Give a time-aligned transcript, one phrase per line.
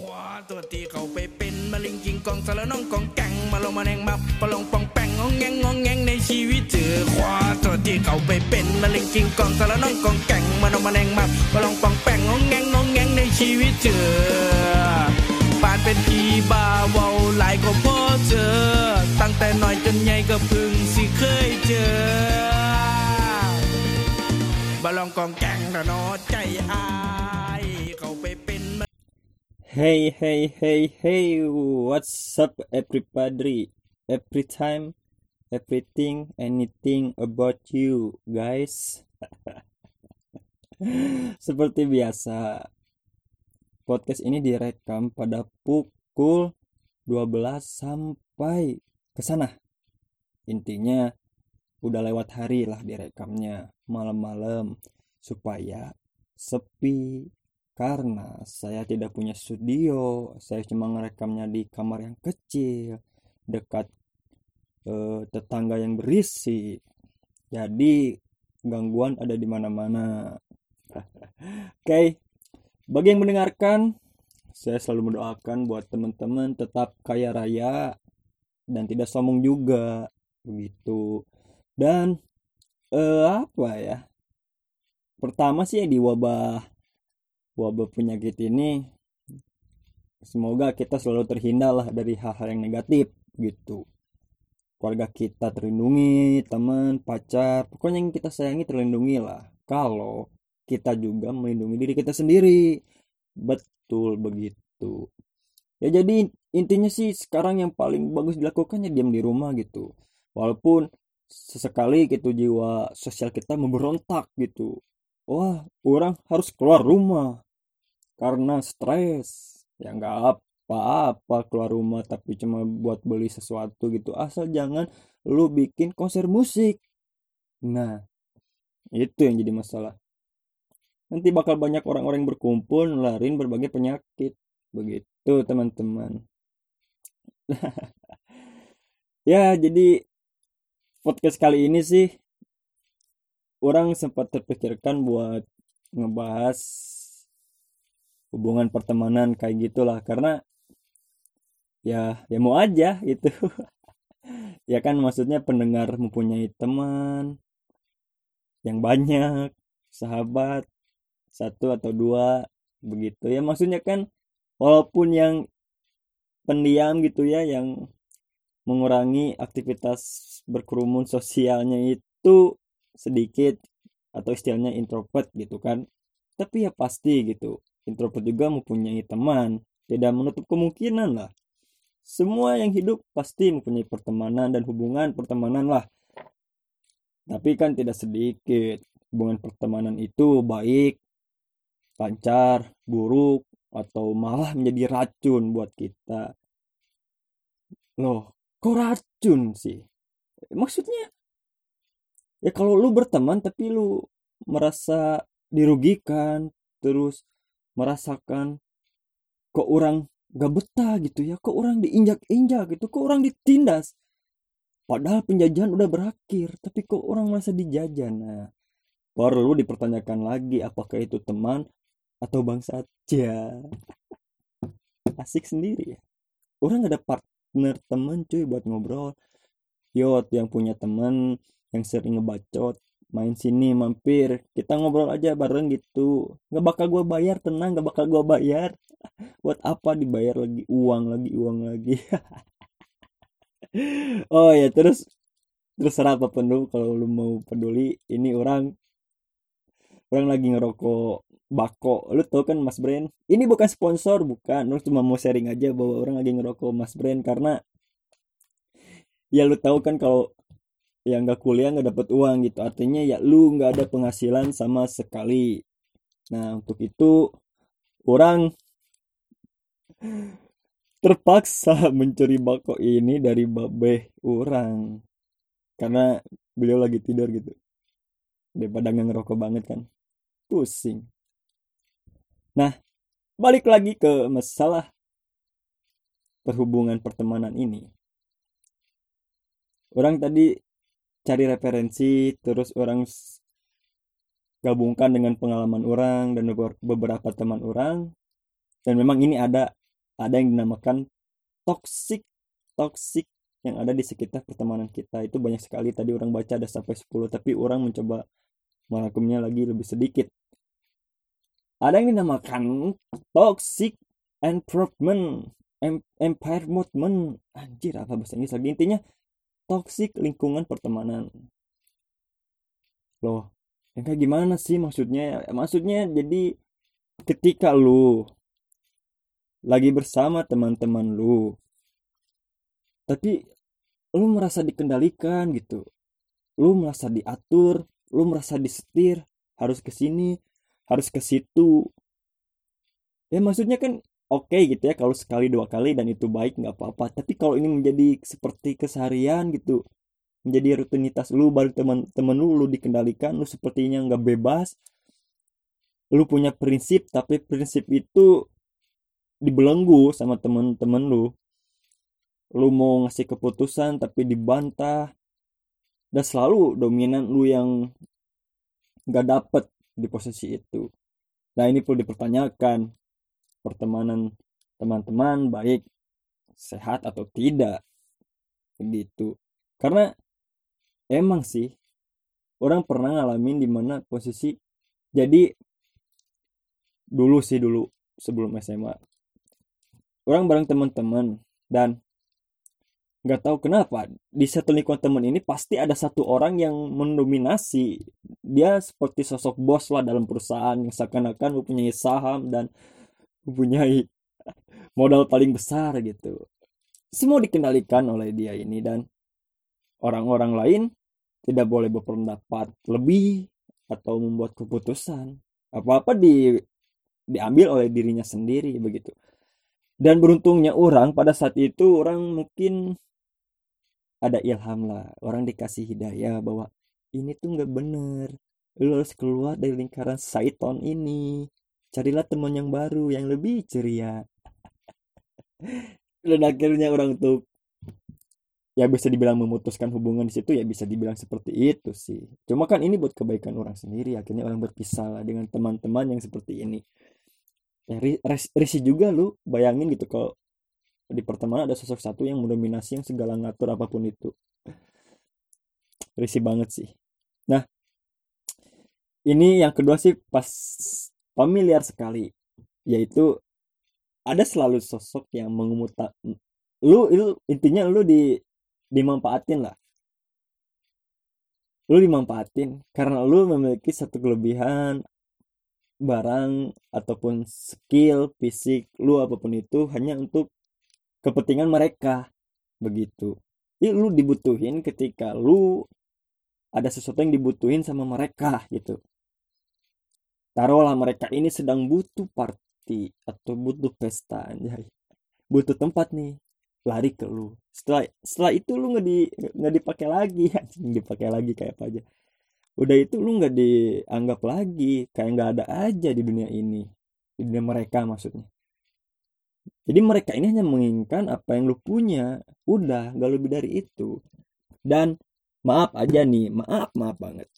[0.00, 7.34] ขวาตัวที่เขาไปเป็นมะเร็งกิงกองสารน้องกองแกงมาลงมาแนงมาปะลงปองแปงงองแงงงองแงงในชีวิตเจอขวา
[7.64, 14.04] ตัวที่เขาไปเป็นมะเร็งกิงกองสารน้องกองแกงมาลงมาแนงมาปะลงปองแปงงองแงงงองแงงในชีวิตเจอ
[15.62, 17.08] ปานเป็นอีบาเวา
[17.38, 17.96] หลายก็พอ
[18.28, 18.54] เจอ
[19.20, 21.92] ตั้งแต่น้อยจนใหญ่ก็พึ่งสิเคยเจอ
[24.82, 26.36] บะลองกองแกงระนอใจ
[26.70, 27.39] อายเขา
[29.80, 33.72] Hey, hey, hey, hey, what's up, everybody?
[34.04, 34.92] Every time,
[35.48, 39.00] everything, anything about you, guys.
[41.48, 42.68] Seperti biasa,
[43.88, 46.52] podcast ini direkam pada pukul
[47.08, 48.84] 12 sampai
[49.16, 49.48] ke sana.
[50.44, 51.08] Intinya,
[51.80, 54.76] udah lewat hari lah direkamnya, malam-malam,
[55.24, 55.96] supaya
[56.36, 57.32] sepi,
[57.80, 63.00] karena saya tidak punya studio, saya cuma ngerekamnya di kamar yang kecil,
[63.48, 63.88] dekat
[64.84, 66.84] eh, tetangga yang berisik.
[67.48, 68.20] Jadi
[68.60, 70.36] gangguan ada di mana-mana.
[71.80, 72.20] Oke,
[72.84, 73.96] bagi yang mendengarkan,
[74.52, 77.96] saya selalu mendoakan buat teman-teman tetap kaya raya
[78.68, 80.04] dan tidak sombong juga,
[80.44, 81.24] begitu.
[81.72, 82.20] Dan
[82.92, 84.04] eh, apa ya?
[85.16, 86.69] Pertama sih di wabah
[87.58, 88.84] wabah penyakit ini
[90.20, 93.08] semoga kita selalu terhindar lah dari hal-hal yang negatif
[93.40, 93.88] gitu.
[94.80, 99.44] Keluarga kita terlindungi teman pacar pokoknya yang kita sayangi terlindungi lah.
[99.68, 100.28] Kalau
[100.64, 102.80] kita juga melindungi diri kita sendiri.
[103.36, 105.08] Betul begitu.
[105.80, 109.92] Ya jadi intinya sih sekarang yang paling bagus dilakukannya diam di rumah gitu.
[110.32, 110.88] Walaupun
[111.30, 114.82] sesekali gitu jiwa sosial kita memberontak gitu
[115.30, 117.38] wah orang harus keluar rumah
[118.18, 119.62] karena stres.
[119.78, 120.14] Ya nggak
[120.66, 124.10] apa-apa keluar rumah tapi cuma buat beli sesuatu gitu.
[124.18, 124.90] Asal jangan
[125.22, 126.82] lu bikin konser musik.
[127.62, 128.02] Nah
[128.90, 129.94] itu yang jadi masalah.
[131.10, 134.34] Nanti bakal banyak orang-orang berkumpul nularin berbagai penyakit.
[134.74, 136.26] Begitu teman-teman.
[139.28, 140.08] Ya jadi
[141.04, 142.08] podcast kali ini sih
[143.60, 145.44] orang sempat terpikirkan buat
[145.92, 146.58] ngebahas
[148.32, 149.98] hubungan pertemanan kayak gitulah.
[150.04, 150.40] Karena
[151.80, 153.28] ya ya mau aja itu
[154.72, 157.40] ya kan maksudnya pendengar mempunyai teman
[158.66, 159.50] yang banyak
[159.88, 160.68] sahabat
[161.32, 162.46] satu atau dua
[162.84, 163.28] begitu.
[163.32, 164.08] Ya maksudnya kan
[164.60, 165.34] walaupun yang
[166.44, 167.88] pendiam gitu ya yang
[168.68, 170.00] mengurangi aktivitas
[170.44, 172.59] berkerumun sosialnya itu
[173.00, 173.56] sedikit
[174.12, 175.88] atau istilahnya introvert gitu kan.
[176.36, 181.30] Tapi ya pasti gitu introvert juga mempunyai teman tidak menutup kemungkinan lah.
[182.04, 185.84] Semua yang hidup pasti mempunyai pertemanan dan hubungan pertemanan lah.
[187.24, 190.98] Tapi kan tidak sedikit hubungan pertemanan itu baik
[192.00, 196.34] lancar buruk atau malah menjadi racun buat kita.
[198.00, 199.78] Loh kok racun sih?
[200.50, 201.12] Maksudnya
[202.40, 204.04] ya kalau lu berteman tapi lu
[204.48, 206.48] merasa dirugikan
[206.80, 207.24] terus
[207.76, 208.58] merasakan
[209.52, 213.94] kok orang gak betah gitu ya kok orang diinjak-injak gitu kok orang ditindas.
[214.86, 218.10] Padahal penjajahan udah berakhir tapi kok orang merasa dijajah.
[218.10, 218.50] Nah
[219.14, 221.66] perlu dipertanyakan lagi apakah itu teman
[222.22, 223.58] atau bangsa aja?
[225.18, 226.00] Asik sendiri ya.
[226.62, 229.18] Orang gak ada partner teman cuy buat ngobrol.
[229.90, 231.42] Yot yang punya teman
[231.74, 232.76] yang sering ngebacot
[233.16, 234.46] main sini mampir.
[234.56, 236.38] Kita ngobrol aja bareng gitu.
[236.50, 238.70] Nggak bakal gue bayar tenang nggak bakal gue bayar.
[239.44, 241.96] Buat apa dibayar lagi uang lagi uang lagi?
[244.34, 245.06] Oh ya terus
[245.78, 248.62] terus apa penuh kalau lu mau peduli ini orang
[250.12, 251.14] orang lagi ngerokok
[251.50, 251.96] bako.
[252.16, 254.62] Lu tau kan mas brand ini bukan sponsor bukan.
[254.70, 257.62] Lu cuma mau sharing aja bahwa orang lagi ngerokok mas brand karena
[259.30, 260.34] ya lu tahu kan kalau
[261.10, 262.58] yang nggak kuliah nggak dapat uang gitu.
[262.62, 265.58] Artinya ya lu nggak ada penghasilan sama sekali.
[266.30, 267.34] Nah untuk itu
[268.06, 268.54] orang
[271.02, 275.02] terpaksa mencuri bako ini dari babe orang.
[275.74, 276.16] Karena
[276.54, 277.52] beliau lagi tidur gitu.
[278.54, 279.80] Daripada nggak ngerokok banget kan.
[280.46, 281.02] Pusing.
[282.54, 282.78] Nah
[283.34, 284.92] balik lagi ke masalah
[286.46, 287.88] perhubungan pertemanan ini.
[289.90, 290.54] Orang tadi
[291.26, 293.04] cari referensi terus orang
[294.60, 298.12] gabungkan dengan pengalaman orang dan beber- beberapa teman orang.
[298.84, 299.72] Dan memang ini ada
[300.16, 301.08] ada yang dinamakan
[301.64, 302.24] toxic
[302.76, 303.28] toxic
[303.60, 305.20] yang ada di sekitar pertemanan kita.
[305.24, 305.92] Itu banyak sekali.
[305.92, 308.24] Tadi orang baca ada sampai 10 tapi orang mencoba
[308.88, 310.26] merangkumnya lagi lebih sedikit.
[311.80, 312.92] Ada yang dinamakan
[313.32, 313.96] toxic
[314.44, 315.48] improvement
[316.20, 318.68] environment anjir apa bahasa Inggris lagi?
[318.76, 318.98] Intinya
[319.70, 321.30] toxic lingkungan pertemanan.
[323.22, 323.54] Loh
[323.94, 325.46] yang kayak gimana sih maksudnya?
[325.54, 326.58] Maksudnya jadi
[327.22, 328.26] ketika lu
[329.62, 331.54] lagi bersama teman-teman lu
[333.06, 333.46] tapi
[334.18, 335.86] lu merasa dikendalikan gitu.
[336.58, 339.22] Lu merasa diatur lu merasa disetir
[339.54, 340.34] harus ke sini
[340.90, 341.86] harus ke situ.
[343.30, 346.74] Ya maksudnya kan oke okay gitu ya kalau sekali dua kali dan itu baik nggak
[346.78, 347.04] apa-apa.
[347.22, 349.82] Tapi kalau ini menjadi seperti keseharian gitu
[350.46, 354.72] menjadi rutinitas lu baru teman-teman lu lu dikendalikan lu sepertinya nggak bebas
[356.10, 358.48] lu punya prinsip tapi prinsip itu
[359.40, 361.24] dibelenggu sama teman-teman lu.
[362.50, 365.14] Lu mau ngasih keputusan tapi dibantah
[366.10, 367.88] dan selalu dominan lu yang
[369.06, 370.90] gak dapet di posisi itu.
[371.54, 372.90] Nah ini perlu dipertanyakan
[373.60, 374.32] pertemanan
[374.80, 375.84] teman-teman baik
[376.56, 377.84] sehat atau tidak
[378.80, 379.36] begitu
[379.76, 380.12] karena
[381.08, 381.72] emang sih
[382.60, 384.56] orang pernah ngalamin di mana posisi
[385.12, 385.52] jadi
[387.08, 387.84] dulu sih dulu
[388.16, 388.94] sebelum SMA
[390.28, 392.00] orang bareng teman-teman dan
[393.20, 398.00] nggak tahu kenapa di satu lingkungan teman ini pasti ada satu orang yang mendominasi.
[398.40, 402.72] Dia seperti sosok bos lah dalam perusahaan yang seakan-akan mempunyai saham dan
[403.44, 404.04] mempunyai
[404.94, 406.44] modal paling besar gitu.
[407.10, 409.02] Semua dikendalikan oleh dia ini dan
[410.02, 410.82] orang-orang lain
[411.42, 413.48] tidak boleh berpendapat lebih
[413.90, 415.34] atau membuat keputusan.
[415.74, 416.54] Apa-apa di
[417.26, 419.14] diambil oleh dirinya sendiri begitu.
[420.00, 422.96] Dan beruntungnya orang pada saat itu orang mungkin
[424.22, 425.10] ada ilham lah.
[425.20, 426.70] Orang dikasih hidayah bahwa
[427.12, 428.28] ini tuh nggak bener.
[428.80, 431.44] Lu harus keluar dari lingkaran Saiton ini
[431.90, 434.22] carilah teman yang baru yang lebih ceria.
[436.26, 437.44] Dan akhirnya orang tuh
[438.78, 442.22] ya bisa dibilang memutuskan hubungan di situ ya bisa dibilang seperti itu sih.
[442.46, 446.62] Cuma kan ini buat kebaikan orang sendiri akhirnya orang berpisah lah dengan teman-teman yang seperti
[446.62, 446.80] ini.
[447.90, 447.98] Ya
[448.54, 450.38] risih juga lu bayangin gitu kalau
[451.10, 454.30] di pertemanan ada sosok satu yang mendominasi yang segala ngatur apa pun itu.
[456.14, 456.88] Risih banget sih.
[457.50, 457.66] Nah
[459.26, 460.46] ini yang kedua sih pas
[461.40, 462.28] familiar sekali.
[462.84, 463.40] Yaitu
[464.28, 466.12] ada selalu sosok yang mengumuta
[466.84, 468.36] lu itu intinya lu di
[468.92, 469.76] dimanfaatin lah.
[471.88, 475.04] Lu dimanfaatin karena lu memiliki satu kelebihan
[476.00, 480.48] barang ataupun skill fisik lu apa pun itu hanya untuk
[481.24, 482.32] kepentingan mereka.
[482.80, 483.36] Begitu.
[483.80, 485.84] Ini lu dibutuhin ketika lu
[486.72, 489.00] ada sesuatu yang dibutuhin sama mereka gitu
[490.60, 494.84] taruhlah mereka ini sedang butuh party atau butuh pesta anjay
[495.48, 496.36] butuh tempat nih
[496.84, 499.18] lari ke lu setelah setelah itu lu nggak di
[499.56, 502.00] nggak dipakai lagi anjing dipakai lagi kayak apa aja
[502.76, 506.84] udah itu lu nggak dianggap lagi kayak nggak ada aja di dunia ini
[507.40, 508.44] di dunia mereka maksudnya
[509.88, 512.38] jadi mereka ini hanya menginginkan apa yang lu punya.
[512.62, 514.22] Udah, gak lebih dari itu.
[514.78, 515.18] Dan
[515.66, 517.50] maaf aja nih, maaf, maaf banget.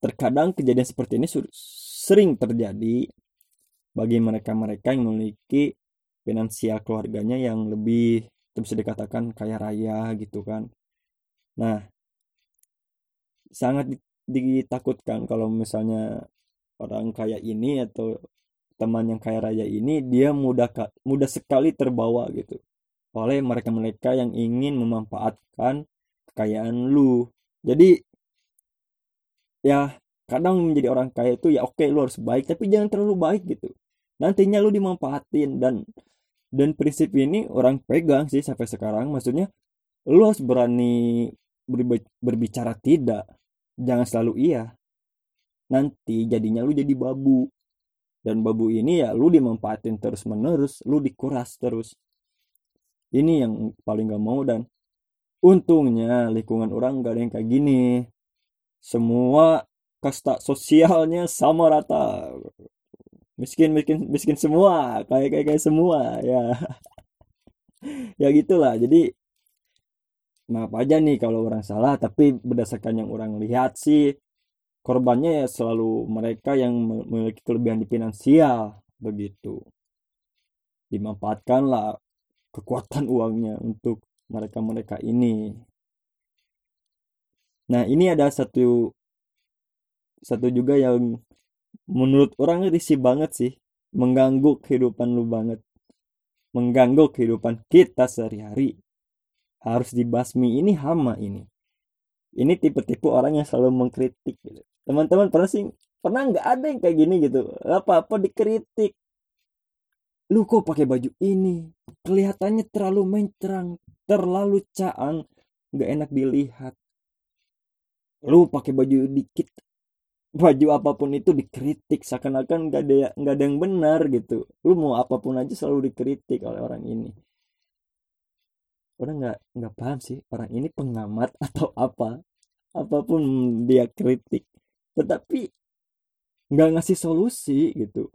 [0.00, 1.28] Terkadang kejadian seperti ini
[2.04, 3.08] sering terjadi
[3.96, 5.72] bagi mereka-mereka yang memiliki
[6.26, 10.68] finansial keluarganya yang lebih bisa dikatakan kaya raya gitu kan.
[11.58, 11.86] Nah,
[13.50, 13.96] sangat
[14.26, 16.26] ditakutkan kalau misalnya
[16.82, 18.20] orang kaya ini atau
[18.74, 20.68] teman yang kaya raya ini dia mudah
[21.06, 22.58] mudah sekali terbawa gitu
[23.14, 25.86] oleh mereka-mereka yang ingin memanfaatkan
[26.34, 27.30] kekayaan lu.
[27.62, 28.02] Jadi
[29.62, 29.94] ya
[30.24, 33.72] kadang menjadi orang kaya itu ya oke lu harus baik tapi jangan terlalu baik gitu.
[34.20, 35.84] Nantinya lu dimanfaatin dan
[36.54, 39.10] dan prinsip ini orang pegang sih sampai sekarang.
[39.10, 39.50] Maksudnya
[40.06, 41.28] lu harus berani
[42.22, 43.26] berbicara tidak.
[43.74, 44.70] Jangan selalu iya.
[45.74, 47.50] Nanti jadinya lu jadi babu.
[48.24, 51.92] Dan babu ini ya lu dimanfaatin terus menerus lu dikuras terus.
[53.12, 54.64] Ini yang paling gak mau dan
[55.44, 57.82] untungnya lingkungan orang gak ada yang kayak gini.
[58.80, 59.60] Semua
[60.04, 62.28] kasta sosialnya sama rata.
[63.40, 66.42] Miskin miskin miskin semua kayak kayak kayak semua ya.
[68.16, 69.12] Ya gitulah jadi
[70.48, 74.16] maaf aja nih kalau orang salah tapi berdasarkan yang orang lihat sih
[74.80, 79.60] korbannya ya selalu mereka yang memiliki kelebihan di finansial begitu.
[80.88, 81.96] Dimanfaatkanlah
[82.56, 85.52] kekuatan uangnya untuk mereka-mereka ini.
[87.72, 88.92] Nah ini ada satu
[90.24, 91.20] satu juga yang
[91.84, 93.52] menurut orang risih banget sih
[93.92, 95.60] mengganggu kehidupan lu banget.
[96.56, 98.80] Mengganggu kehidupan kita sehari-hari.
[99.60, 101.44] Harus dibasmi ini hama ini.
[102.34, 104.64] Ini tipe-tipe orang yang selalu mengkritik gitu.
[104.84, 105.64] teman-teman pernah sih
[106.04, 107.48] pernah nggak ada yang kayak gini gitu?
[107.64, 108.92] Apa-apa dikritik.
[110.32, 111.68] Lu kok pakai baju ini?
[112.04, 115.24] Kelihatannya terlalu mencerang terlalu caang
[115.72, 116.74] nggak enak dilihat.
[118.24, 119.48] Lu pakai baju dikit
[120.34, 124.50] baju apa pun itu dikritik seakan-akan nggak ada nggak ada yang benar gitu.
[124.66, 127.10] Lu mau apa pun aja selalu dikritik oleh orang ini.
[128.98, 132.18] Orang nggak nggak paham sih orang ini pengamat atau apa.
[132.74, 133.22] Apa pun
[133.70, 134.42] dia kritik.
[134.98, 135.40] Tetapi
[136.50, 138.10] nggak ngasih solusi gitu.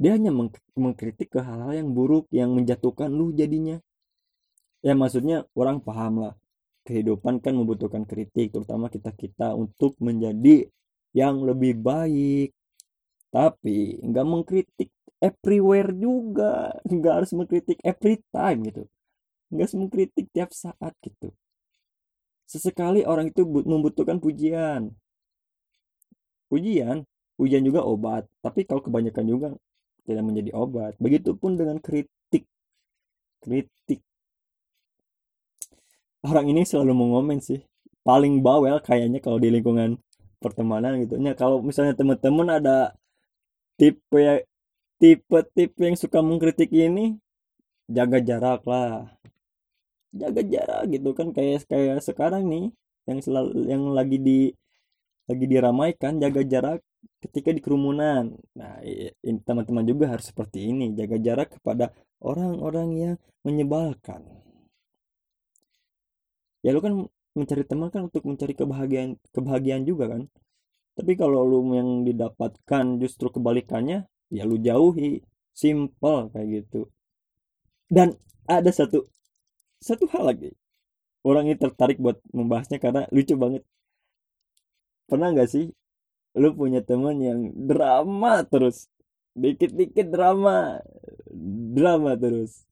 [0.00, 3.78] Dia hanya meng mengkritik ke hal-hal yang buruk yang menjatuhkan lu jadinya.
[4.82, 6.34] Ya maksudnya orang paham lah.
[6.82, 10.66] Kehidupan kan membutuhkan kritik terutama kita kita untuk menjadi
[11.16, 12.54] yang lebih baik.
[13.30, 14.90] Tapi nggak mengkritik
[15.22, 16.74] everywhere juga.
[16.86, 18.82] Nggak harus mengkritik every time gitu.
[19.50, 21.30] Nggak harus mengkritik tiap saat gitu.
[22.50, 24.90] Sesekali orang itu membutuhkan pujian.
[26.50, 27.06] Pujian
[27.40, 28.28] pujian juga obat.
[28.44, 29.48] Tapi kalau kebanyakan juga
[30.04, 30.92] tidak menjadi obat.
[31.00, 32.44] Begitupun dengan kritik.
[33.40, 34.04] Kritik.
[36.20, 37.64] Orang ini selalu mengomen sih.
[38.04, 39.96] Paling bawel kayaknya kalau di lingkungan
[40.42, 41.14] pertemanan gitu.
[41.20, 42.96] Ya kalau misalnya teman-teman ada
[43.78, 44.34] tipe ya
[45.00, 47.16] tipe-tipe yang suka mengkritik ini
[47.88, 49.08] jaga jarak lah.
[50.10, 52.64] Jaga jarak gitu kan kayak kayak sekarang nih
[53.08, 54.40] yang selalu yang lagi di
[55.30, 56.80] lagi diramaikan jaga jarak
[57.22, 58.34] ketika di kerumunan.
[58.58, 58.82] Nah
[59.46, 63.14] teman-teman juga harus seperti ini jaga jarak kepada orang-orang yang
[63.46, 64.24] menyebalkan.
[66.60, 70.22] Ya lu kan mencari teman kan untuk mencari kebahagiaan kebahagiaan juga kan.
[70.98, 75.22] Tapi kalau lu yang didapatkan justru kebalikannya ya lu jauhi.
[75.50, 76.88] Simple kayak gitu.
[77.90, 78.14] Dan
[78.46, 79.04] ada satu
[79.82, 80.50] satu hal lagi.
[81.20, 83.62] Orang ini tertarik buat membahasnya karena lucu banget.
[85.10, 85.68] Pernah nggak sih
[86.38, 88.86] lu punya teman yang drama terus?
[89.34, 90.80] Dikit-dikit drama.
[91.76, 92.64] Drama terus.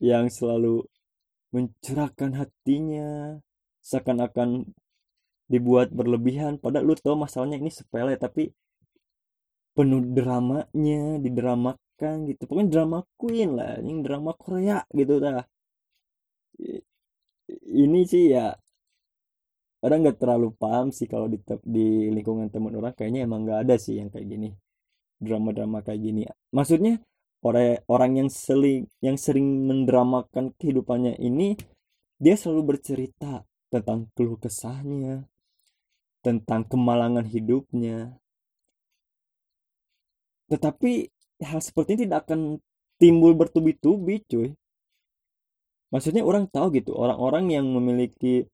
[0.00, 0.88] Yang selalu
[1.54, 3.40] mencurahkan hatinya
[3.80, 4.68] seakan-akan
[5.48, 6.60] dibuat berlebihan.
[6.60, 8.52] Padahal lu tau masalahnya ini sepele tapi
[9.72, 12.44] penuh dramanya didramakan gitu.
[12.44, 15.42] Pokoknya drama queen lah ini drama Korea gitu dah.
[17.84, 18.52] Ini sih ya
[19.78, 22.92] orang nggak terlalu paham sih kalau di di lingkungan teman orang.
[22.92, 24.50] Kayaknya emang nggak ada sih yang kayak gini
[25.18, 26.22] drama-drama kayak gini.
[26.54, 27.00] Maksudnya
[27.42, 31.54] orang orang yang sering yang sering mendramakan kehidupannya ini
[32.18, 35.28] dia selalu bercerita tentang keluh kesahnya
[36.22, 38.18] tentang kemalangan hidupnya.
[40.50, 41.08] Tetapi
[41.44, 42.58] hal seperti ini tidak akan
[42.98, 44.48] timbul bertubi-tubi cuy.
[45.88, 48.44] Maksudnya orang tahu gitu orang-orang yang memiliki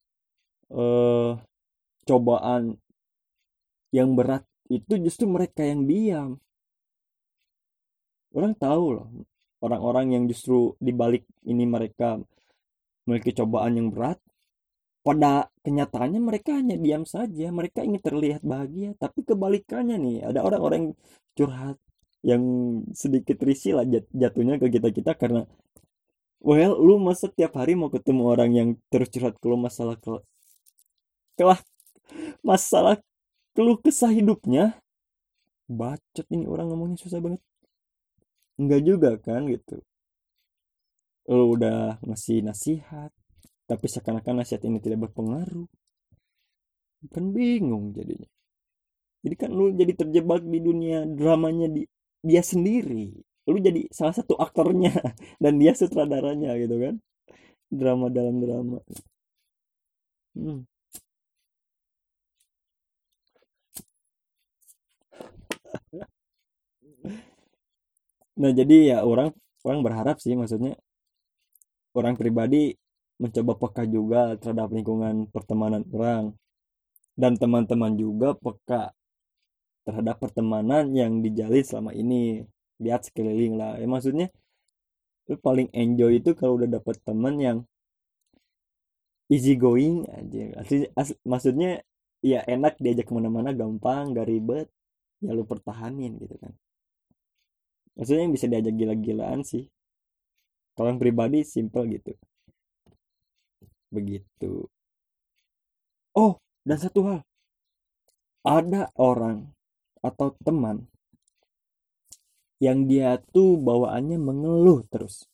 [0.71, 1.35] uh,
[2.07, 2.79] cobaan
[3.91, 6.39] yang berat itu justru mereka yang diam
[8.35, 9.09] orang tahu loh
[9.65, 12.21] orang-orang yang justru dibalik ini mereka
[13.09, 14.21] memiliki cobaan yang berat
[15.05, 18.97] pada kenyataannya mereka hanya diam saja mereka ingin terlihat bahagia.
[18.97, 20.97] Tapi kebalikannya nih ada orang-orang
[21.37, 21.77] curhat
[22.25, 22.41] yang
[22.97, 23.85] sedikit risih lah
[24.17, 25.45] jatuhnya ke kita kita karena
[26.41, 30.25] well lu masa tiap hari mau ketemu orang yang terus curhat keluh masalah ke
[31.37, 31.61] kelah
[32.41, 32.97] masalah
[33.53, 34.81] keluh kesah hidupnya?
[35.69, 37.41] Bacot ini orang ngomongnya susah banget
[38.61, 39.83] enggak juga kan gitu.
[41.31, 43.11] Lo udah ngasih nasihat
[43.65, 45.69] tapi seakan-akan nasihat ini tidak berpengaruh.
[47.13, 48.29] Kan bingung jadinya.
[49.25, 51.89] Jadi kan lu jadi terjebak di dunia dramanya di
[52.21, 53.09] dia sendiri.
[53.49, 54.93] Lu jadi salah satu aktornya
[55.43, 56.95] dan dia sutradaranya gitu kan.
[57.73, 58.79] Drama dalam drama.
[60.37, 60.69] Hmm.
[68.41, 69.31] Nah jadi ya orang
[69.67, 70.75] orang berharap sih maksudnya
[71.95, 72.75] orang pribadi
[73.23, 76.35] mencoba peka juga terhadap lingkungan pertemanan orang.
[77.15, 78.91] Dan teman-teman juga peka
[79.87, 82.43] terhadap pertemanan yang dijalin selama ini
[82.83, 83.79] lihat sekeliling lah.
[83.79, 84.27] Ya maksudnya
[85.31, 87.59] lu paling enjoy itu kalau udah dapet teman yang
[89.31, 90.59] easy going aja.
[90.59, 91.71] Asli, asli, maksudnya
[92.19, 94.67] ya enak diajak ke mana-mana gampang gak ribet
[95.21, 96.53] ya lu pertahanin gitu kan
[97.95, 99.71] maksudnya yang bisa diajak gila-gilaan sih.
[100.75, 102.13] Kalau yang pribadi simple gitu.
[103.95, 104.67] Begitu.
[106.19, 107.21] Oh dan satu hal.
[108.45, 109.55] Ada orang
[110.05, 110.85] atau teman
[112.61, 115.27] yang dia tuh bawaannya mengeluh terus.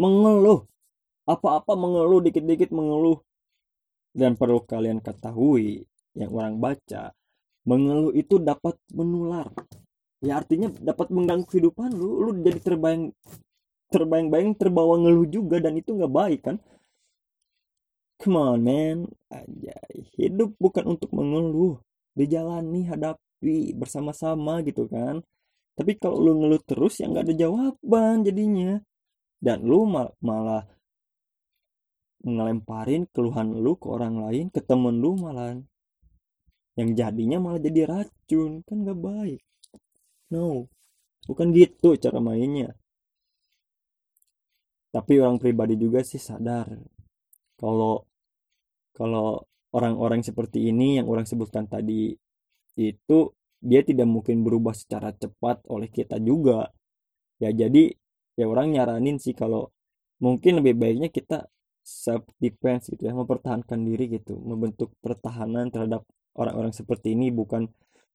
[0.00, 0.66] Mengeluh.
[1.28, 3.20] Apa-apa mengeluh dikit-dikit mengeluh.
[4.16, 5.84] Dan perlu kalian ketahui
[6.16, 7.12] yang orang baca
[7.68, 9.52] mengeluh itu dapat menular
[10.18, 12.28] ya artinya dapat mengganggu kehidupan lu.
[12.28, 13.14] Lu jadi terbayang
[13.88, 16.56] terbayang-bayang terbawa ngeluh juga dan itu nggak baik kan?
[18.18, 18.98] Come on man.
[19.30, 19.78] Aja
[20.18, 21.78] hidup bukan untuk mengeluh.
[22.18, 25.22] Dijalani hadapi bersama-sama gitu kan?
[25.78, 28.82] Tapi kalau lu ngeluh terus ya nggak ada jawaban jadinya.
[29.38, 30.66] Dan lu mal malah
[32.26, 35.54] ngelemparin keluhan lu ke orang lain ke temen lu malah.
[36.74, 38.66] Yang jadinya malah jadi racun.
[38.66, 39.42] Kan gak baik
[40.32, 40.68] no
[41.28, 42.72] bukan gitu cara mainnya.
[44.94, 46.68] Tapi orang pribadi juga sih sadar.
[47.60, 48.08] Kalau
[48.96, 49.44] kalau
[49.76, 52.16] orang-orang seperti ini yang orang sebutkan tadi
[52.78, 53.18] itu
[53.60, 56.70] dia tidak mungkin berubah secara cepat oleh kita juga.
[57.42, 57.92] Ya jadi
[58.38, 59.70] ya orang nyaranin sih kalau
[60.24, 61.46] mungkin lebih baiknya kita
[61.82, 66.04] self defense gitu ya mempertahankan diri gitu membentuk pertahanan terhadap
[66.36, 67.70] orang-orang seperti ini bukan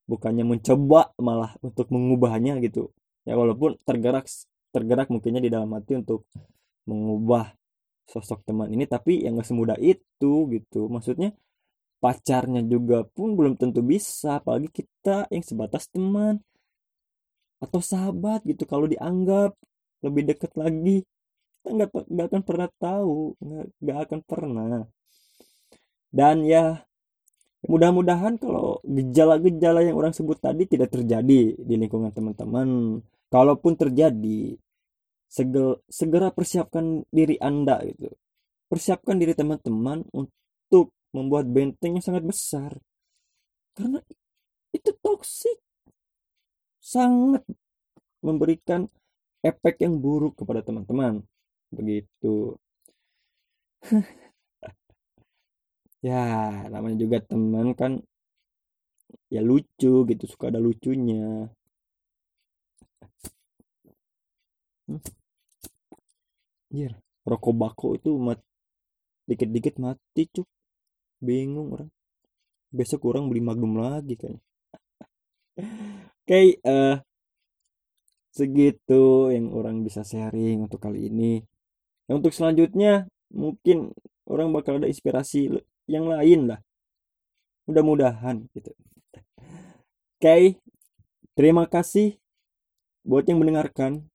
[0.09, 2.91] bukannya mencoba malah untuk mengubahnya gitu.
[3.23, 4.27] Ya walaupun tergerak
[4.73, 6.27] tergerak mungkinnya di dalam hati untuk
[6.89, 7.55] mengubah
[8.03, 10.91] sosok teman ini tapi yang gak semudah itu gitu.
[10.91, 11.31] Maksudnya
[12.03, 16.43] pacarnya juga pun belum tentu bisa apalagi kita yang sebatas teman
[17.63, 18.67] atau sahabat gitu.
[18.67, 19.55] Kalau dianggap
[20.03, 21.07] lebih dekat lagi
[21.63, 23.39] kita nggak akan pernah tahu
[23.79, 24.83] nggak akan pernah.
[26.11, 26.83] Dan ya
[27.63, 32.99] mudah-mudahan kalau gejala-gejala yang orang sebut tadi tidak terjadi di lingkungan teman-teman.
[33.31, 34.53] Kalaupun terjadi
[35.25, 38.13] segel, segera persiapkan diri anda gitu.
[38.69, 42.71] Persiapkan diri teman-teman untuk membuat benteng yang sangat besar.
[43.73, 43.97] Karena
[44.69, 45.57] itu toksik.
[46.83, 47.47] Sangat
[48.21, 48.85] memberikan
[49.41, 51.23] efek yang buruk kepada teman-teman.
[51.73, 52.53] Begitu
[56.03, 56.21] ya
[56.67, 57.91] namanya juga teman kan
[59.33, 61.49] ya lucu gitu suka ada lucunya.
[64.83, 64.99] Hmm.
[67.23, 68.39] rokok bako itu mat
[69.29, 70.47] dikit-dikit mati cuk.
[71.23, 71.89] Bingung orang.
[72.73, 74.41] Besok kurang beli magnum lagi kayaknya
[75.61, 76.97] oke okay, uh,
[78.33, 81.45] segitu yang orang bisa sharing untuk kali ini.
[82.09, 83.93] Nah, untuk selanjutnya mungkin
[84.25, 85.53] orang bakal ada inspirasi
[85.87, 86.59] yang lain lah.
[87.67, 88.71] Mudah-mudahan gitu.
[88.73, 90.43] Oke, okay.
[91.35, 92.19] terima kasih
[93.03, 94.07] buat yang mendengarkan.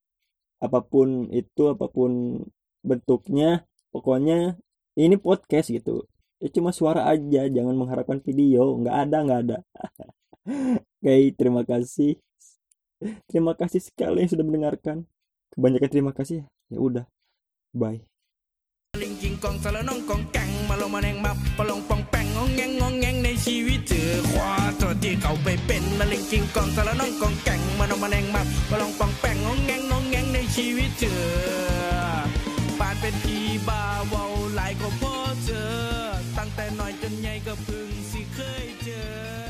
[0.59, 2.43] Apa pun itu, apa pun
[2.83, 3.63] bentuknya,
[3.95, 4.59] pokoknya
[4.99, 6.09] ini podcast gitu.
[6.43, 8.75] Ya cuma suara aja, jangan mengharapkan video.
[8.79, 9.59] Nggak ada, nggak ada.
[10.49, 12.19] Oke, okay, terima kasih.
[13.31, 15.07] Terima kasih sekali yang sudah mendengarkan.
[15.55, 16.43] Kebanyakan terima kasih.
[16.71, 17.05] Ya udah.
[17.71, 18.18] Bye.
[19.03, 31.21] ลิงกิงกองสารน้องกองแกงมาลงมาแนงมาปลงปองแปงงองแงงงองแงงในชีวิตเจอคว้าตัวที่เขาไปเป็นมาลิงกิงกองสารน้องกองแกงมาลงมาแนงมาปลงปองแปงงองแงงงองแงงในชีวิตเจอ
[32.79, 35.71] ปานเป็นอีบาเวาหลายก็พอเจอ
[36.39, 39.48] ตั้งแต่น้อยจนใหญ่ก็พึ่งสิเคยเจอ